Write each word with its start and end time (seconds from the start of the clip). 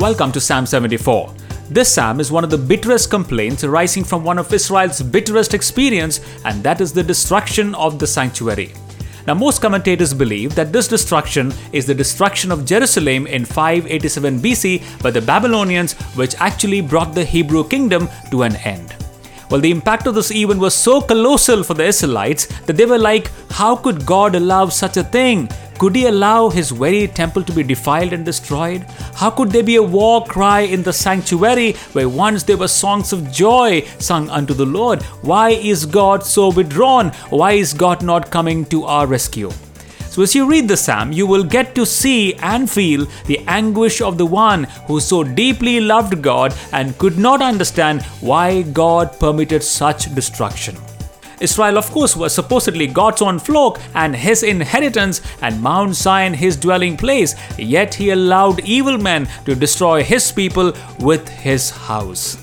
Welcome 0.00 0.32
to 0.32 0.40
Psalm 0.40 0.64
74. 0.64 1.30
This 1.68 1.92
psalm 1.92 2.20
is 2.20 2.32
one 2.32 2.42
of 2.42 2.48
the 2.48 2.56
bitterest 2.56 3.10
complaints 3.10 3.64
arising 3.64 4.02
from 4.02 4.24
one 4.24 4.38
of 4.38 4.50
Israel's 4.50 5.02
bitterest 5.02 5.52
experience, 5.52 6.20
and 6.46 6.62
that 6.62 6.80
is 6.80 6.94
the 6.94 7.02
destruction 7.02 7.74
of 7.74 7.98
the 7.98 8.06
sanctuary. 8.06 8.72
Now, 9.26 9.34
most 9.34 9.60
commentators 9.60 10.14
believe 10.14 10.54
that 10.54 10.72
this 10.72 10.88
destruction 10.88 11.52
is 11.74 11.84
the 11.84 11.94
destruction 11.94 12.50
of 12.50 12.64
Jerusalem 12.64 13.26
in 13.26 13.44
587 13.44 14.38
BC 14.38 15.02
by 15.02 15.10
the 15.10 15.20
Babylonians, 15.20 15.92
which 16.16 16.34
actually 16.36 16.80
brought 16.80 17.14
the 17.14 17.22
Hebrew 17.22 17.68
kingdom 17.68 18.08
to 18.30 18.44
an 18.44 18.56
end. 18.56 18.96
Well, 19.50 19.60
the 19.60 19.70
impact 19.70 20.06
of 20.06 20.14
this 20.14 20.32
event 20.32 20.60
was 20.60 20.74
so 20.74 21.02
colossal 21.02 21.62
for 21.62 21.74
the 21.74 21.84
Israelites 21.84 22.46
that 22.62 22.78
they 22.78 22.86
were 22.86 22.98
like, 22.98 23.30
How 23.50 23.76
could 23.76 24.06
God 24.06 24.34
allow 24.34 24.70
such 24.70 24.96
a 24.96 25.04
thing? 25.04 25.50
Could 25.80 25.96
he 25.96 26.04
allow 26.04 26.50
his 26.50 26.72
very 26.72 27.08
temple 27.08 27.42
to 27.42 27.52
be 27.52 27.62
defiled 27.62 28.12
and 28.12 28.22
destroyed? 28.22 28.82
How 29.14 29.30
could 29.30 29.50
there 29.50 29.62
be 29.62 29.76
a 29.76 29.82
war 29.82 30.22
cry 30.22 30.60
in 30.60 30.82
the 30.82 30.92
sanctuary 30.92 31.72
where 31.94 32.06
once 32.06 32.42
there 32.42 32.58
were 32.58 32.68
songs 32.68 33.14
of 33.14 33.32
joy 33.32 33.86
sung 33.98 34.28
unto 34.28 34.52
the 34.52 34.66
Lord? 34.66 35.00
Why 35.22 35.52
is 35.52 35.86
God 35.86 36.22
so 36.22 36.50
withdrawn? 36.50 37.08
Why 37.30 37.52
is 37.52 37.72
God 37.72 38.02
not 38.02 38.30
coming 38.30 38.66
to 38.66 38.84
our 38.84 39.06
rescue? 39.06 39.50
So, 40.10 40.20
as 40.20 40.34
you 40.34 40.46
read 40.46 40.68
the 40.68 40.76
psalm, 40.76 41.12
you 41.12 41.26
will 41.26 41.44
get 41.44 41.74
to 41.76 41.86
see 41.86 42.34
and 42.34 42.70
feel 42.70 43.06
the 43.24 43.38
anguish 43.48 44.02
of 44.02 44.18
the 44.18 44.26
one 44.26 44.64
who 44.86 45.00
so 45.00 45.24
deeply 45.24 45.80
loved 45.80 46.20
God 46.20 46.54
and 46.72 46.98
could 46.98 47.16
not 47.16 47.40
understand 47.40 48.02
why 48.20 48.60
God 48.60 49.18
permitted 49.18 49.62
such 49.62 50.14
destruction. 50.14 50.76
Israel, 51.40 51.78
of 51.78 51.90
course, 51.90 52.14
was 52.14 52.34
supposedly 52.34 52.86
God's 52.86 53.22
own 53.22 53.38
flock 53.38 53.80
and 53.94 54.14
his 54.14 54.42
inheritance, 54.42 55.22
and 55.40 55.62
Mount 55.62 55.94
Zion 55.94 56.34
his 56.34 56.56
dwelling 56.56 56.96
place, 56.96 57.34
yet 57.58 57.94
he 57.94 58.10
allowed 58.10 58.60
evil 58.60 58.98
men 58.98 59.28
to 59.46 59.54
destroy 59.54 60.02
his 60.02 60.30
people 60.30 60.72
with 61.00 61.28
his 61.28 61.70
house. 61.70 62.36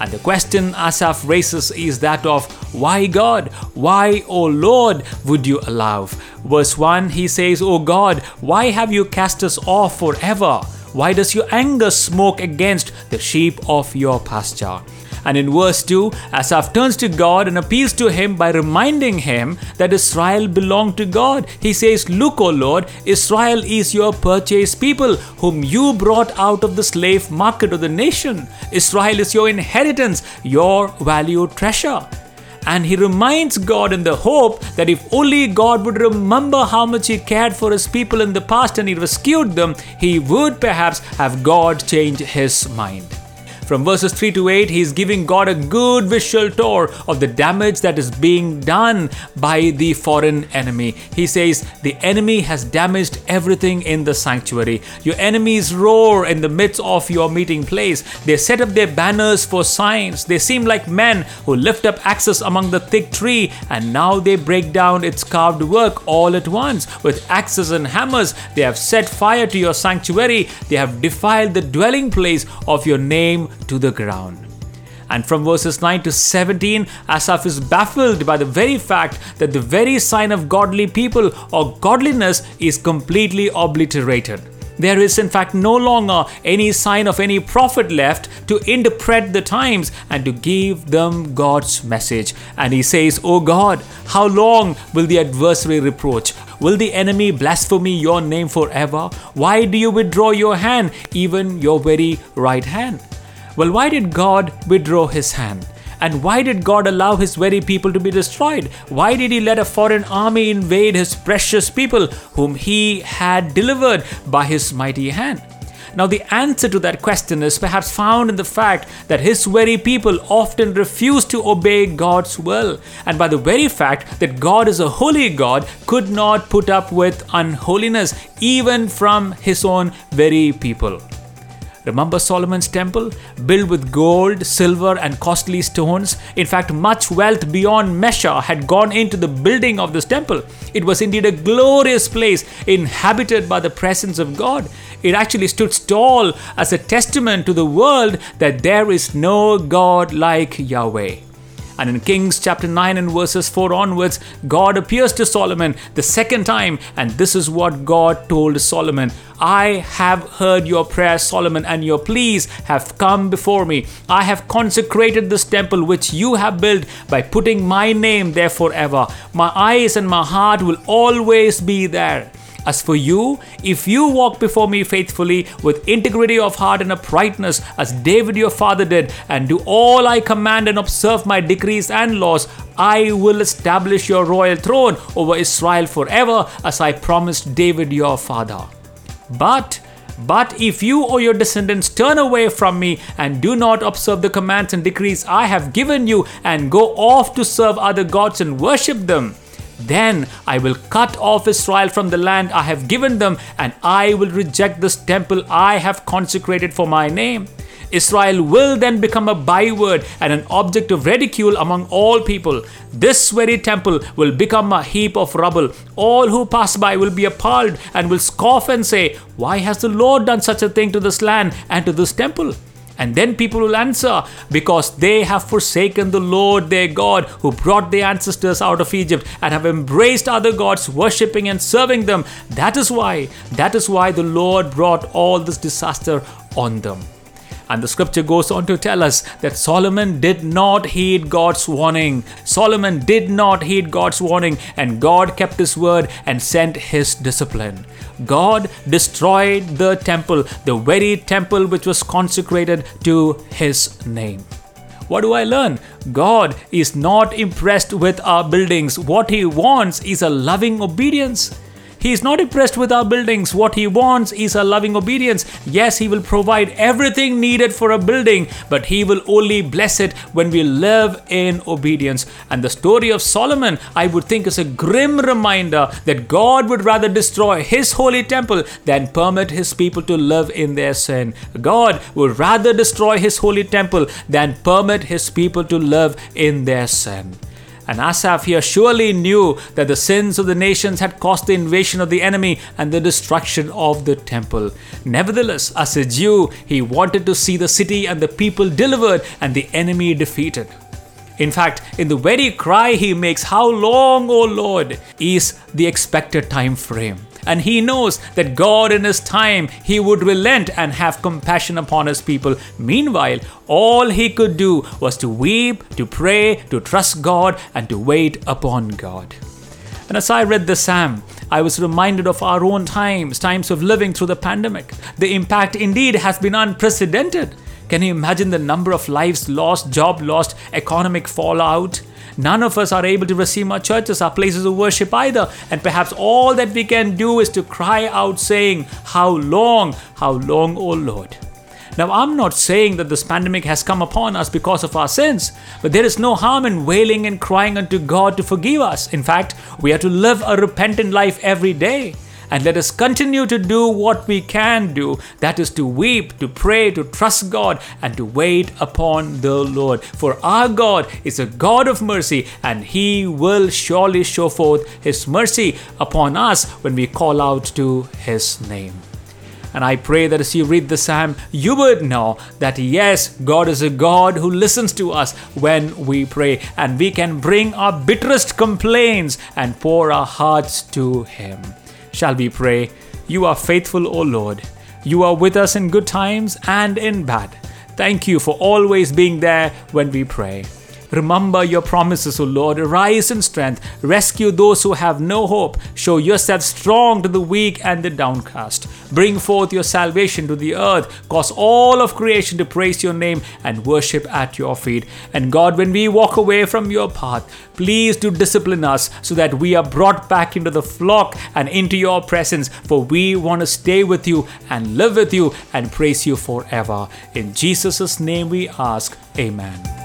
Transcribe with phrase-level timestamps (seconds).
[0.00, 3.48] And the question Asaph raises is that of why God?
[3.74, 6.06] Why, O Lord, would you allow?
[6.44, 10.60] Verse 1 he says, O God, why have you cast us off forever?
[10.92, 14.80] Why does your anger smoke against the sheep of your pasture?
[15.26, 19.58] And in verse 2, Asaph turns to God and appeals to him by reminding him
[19.76, 21.48] that Israel belonged to God.
[21.60, 26.76] He says, Look, O Lord, Israel is your purchased people, whom you brought out of
[26.76, 28.46] the slave market of the nation.
[28.72, 32.06] Israel is your inheritance, your valued treasure.
[32.66, 37.08] And he reminds God in the hope that if only God would remember how much
[37.08, 41.00] he cared for his people in the past and he rescued them, he would perhaps
[41.16, 43.06] have God change his mind.
[43.66, 47.26] From verses 3 to 8, he is giving God a good visual tour of the
[47.26, 50.92] damage that is being done by the foreign enemy.
[51.16, 54.82] He says, The enemy has damaged everything in the sanctuary.
[55.02, 58.02] Your enemies roar in the midst of your meeting place.
[58.20, 60.24] They set up their banners for signs.
[60.24, 64.36] They seem like men who lift up axes among the thick tree, and now they
[64.36, 66.86] break down its carved work all at once.
[67.02, 70.48] With axes and hammers, they have set fire to your sanctuary.
[70.68, 74.38] They have defiled the dwelling place of your name to the ground.
[75.10, 79.60] And from verses 9 to 17, Asaph is baffled by the very fact that the
[79.60, 84.40] very sign of godly people or godliness is completely obliterated.
[84.78, 89.40] There is, in fact, no longer any sign of any prophet left to interpret the
[89.40, 92.34] times and to give them God's message.
[92.58, 96.34] And he says, O God, how long will the adversary reproach?
[96.60, 99.08] Will the enemy blaspheme your name forever?
[99.32, 103.00] Why do you withdraw your hand, even your very right hand?
[103.56, 105.66] Well, why did God withdraw his hand?
[106.02, 108.66] And why did God allow his very people to be destroyed?
[108.90, 114.04] Why did he let a foreign army invade his precious people, whom he had delivered
[114.26, 115.42] by his mighty hand?
[115.94, 119.78] Now, the answer to that question is perhaps found in the fact that his very
[119.78, 124.80] people often refuse to obey God's will, and by the very fact that God is
[124.80, 131.00] a holy God, could not put up with unholiness even from his own very people.
[131.86, 133.10] Remember Solomon's temple?
[133.46, 136.16] Built with gold, silver, and costly stones.
[136.34, 140.42] In fact, much wealth beyond measure had gone into the building of this temple.
[140.74, 144.68] It was indeed a glorious place inhabited by the presence of God.
[145.04, 150.12] It actually stood tall as a testament to the world that there is no God
[150.12, 151.25] like Yahweh.
[151.78, 154.18] And in Kings chapter 9 and verses 4 onwards,
[154.48, 159.84] God appears to Solomon the second time, and this is what God told Solomon I
[159.98, 163.86] have heard your prayer, Solomon, and your pleas have come before me.
[164.08, 169.06] I have consecrated this temple which you have built by putting my name there forever.
[169.34, 172.32] My eyes and my heart will always be there.
[172.66, 177.62] As for you, if you walk before me faithfully with integrity of heart and uprightness,
[177.78, 182.18] as David your father did, and do all I command and observe my decrees and
[182.18, 188.18] laws, I will establish your royal throne over Israel forever, as I promised David your
[188.18, 188.64] father.
[189.38, 189.80] But
[190.18, 194.30] but if you or your descendants turn away from me and do not observe the
[194.30, 198.58] commands and decrees I have given you and go off to serve other gods and
[198.58, 199.34] worship them,
[199.80, 204.14] then I will cut off Israel from the land I have given them, and I
[204.14, 207.46] will reject this temple I have consecrated for my name.
[207.92, 212.62] Israel will then become a byword and an object of ridicule among all people.
[212.92, 215.70] This very temple will become a heap of rubble.
[215.94, 219.88] All who pass by will be appalled and will scoff and say, Why has the
[219.88, 222.54] Lord done such a thing to this land and to this temple?
[222.98, 227.90] And then people will answer, because they have forsaken the Lord their God, who brought
[227.90, 232.24] their ancestors out of Egypt, and have embraced other gods, worshipping and serving them.
[232.50, 236.22] That is why, that is why the Lord brought all this disaster
[236.56, 237.00] on them.
[237.68, 242.22] And the scripture goes on to tell us that Solomon did not heed God's warning.
[242.44, 247.84] Solomon did not heed God's warning, and God kept his word and sent his discipline.
[248.24, 254.44] God destroyed the temple, the very temple which was consecrated to his name.
[255.08, 255.78] What do I learn?
[256.12, 258.98] God is not impressed with our buildings.
[258.98, 261.56] What He wants is a loving obedience.
[262.06, 263.52] He is not impressed with our buildings.
[263.52, 265.44] What he wants is a loving obedience.
[265.66, 270.12] Yes, he will provide everything needed for a building, but he will only bless it
[270.32, 272.24] when we live in obedience.
[272.48, 276.84] And the story of Solomon, I would think, is a grim reminder that God would
[276.84, 281.34] rather destroy his holy temple than permit his people to live in their sin.
[281.60, 286.86] God would rather destroy his holy temple than permit his people to live in their
[286.86, 287.34] sin.
[287.88, 292.00] And Asaph here surely knew that the sins of the nations had caused the invasion
[292.00, 294.70] of the enemy and the destruction of the temple.
[295.04, 299.54] Nevertheless, as a Jew, he wanted to see the city and the people delivered and
[299.54, 300.68] the enemy defeated.
[301.38, 306.48] In fact, in the very cry he makes, How long, O Lord, is the expected
[306.50, 311.22] time frame and he knows that God in his time he would relent and have
[311.22, 312.56] compassion upon his people.
[312.78, 317.98] Meanwhile, all he could do was to weep, to pray, to trust God, and to
[317.98, 319.34] wait upon God.
[320.08, 323.82] And as I read the psalm, I was reminded of our own times, times of
[323.82, 324.92] living through the pandemic.
[325.18, 327.54] The impact indeed has been unprecedented.
[327.88, 332.00] Can you imagine the number of lives lost, job lost, economic fallout?
[332.36, 335.50] None of us are able to receive our churches, our places of worship either.
[335.70, 340.32] And perhaps all that we can do is to cry out, saying, How long, how
[340.32, 341.36] long, O Lord?
[341.98, 345.52] Now, I'm not saying that this pandemic has come upon us because of our sins,
[345.80, 349.12] but there is no harm in wailing and crying unto God to forgive us.
[349.14, 352.14] In fact, we are to live a repentant life every day.
[352.50, 356.48] And let us continue to do what we can do that is to weep, to
[356.48, 360.02] pray, to trust God, and to wait upon the Lord.
[360.02, 365.26] For our God is a God of mercy, and He will surely show forth His
[365.26, 368.94] mercy upon us when we call out to His name.
[369.74, 373.68] And I pray that as you read the psalm, you would know that yes, God
[373.68, 377.92] is a God who listens to us when we pray, and we can bring our
[377.92, 381.60] bitterest complaints and pour our hearts to Him.
[382.16, 382.88] Shall we pray?
[383.28, 384.62] You are faithful, O Lord.
[385.04, 387.50] You are with us in good times and in bad.
[387.94, 390.64] Thank you for always being there when we pray.
[391.10, 392.78] Remember your promises, O Lord.
[392.78, 393.80] Rise in strength.
[394.02, 395.76] Rescue those who have no hope.
[395.94, 398.86] Show yourself strong to the weak and the downcast.
[399.12, 401.28] Bring forth your salvation to the earth.
[401.28, 405.06] Cause all of creation to praise your name and worship at your feet.
[405.32, 409.54] And God, when we walk away from your path, please do discipline us so that
[409.54, 412.68] we are brought back into the flock and into your presence.
[412.68, 417.08] For we want to stay with you and live with you and praise you forever.
[417.34, 419.95] In Jesus' name we ask, Amen.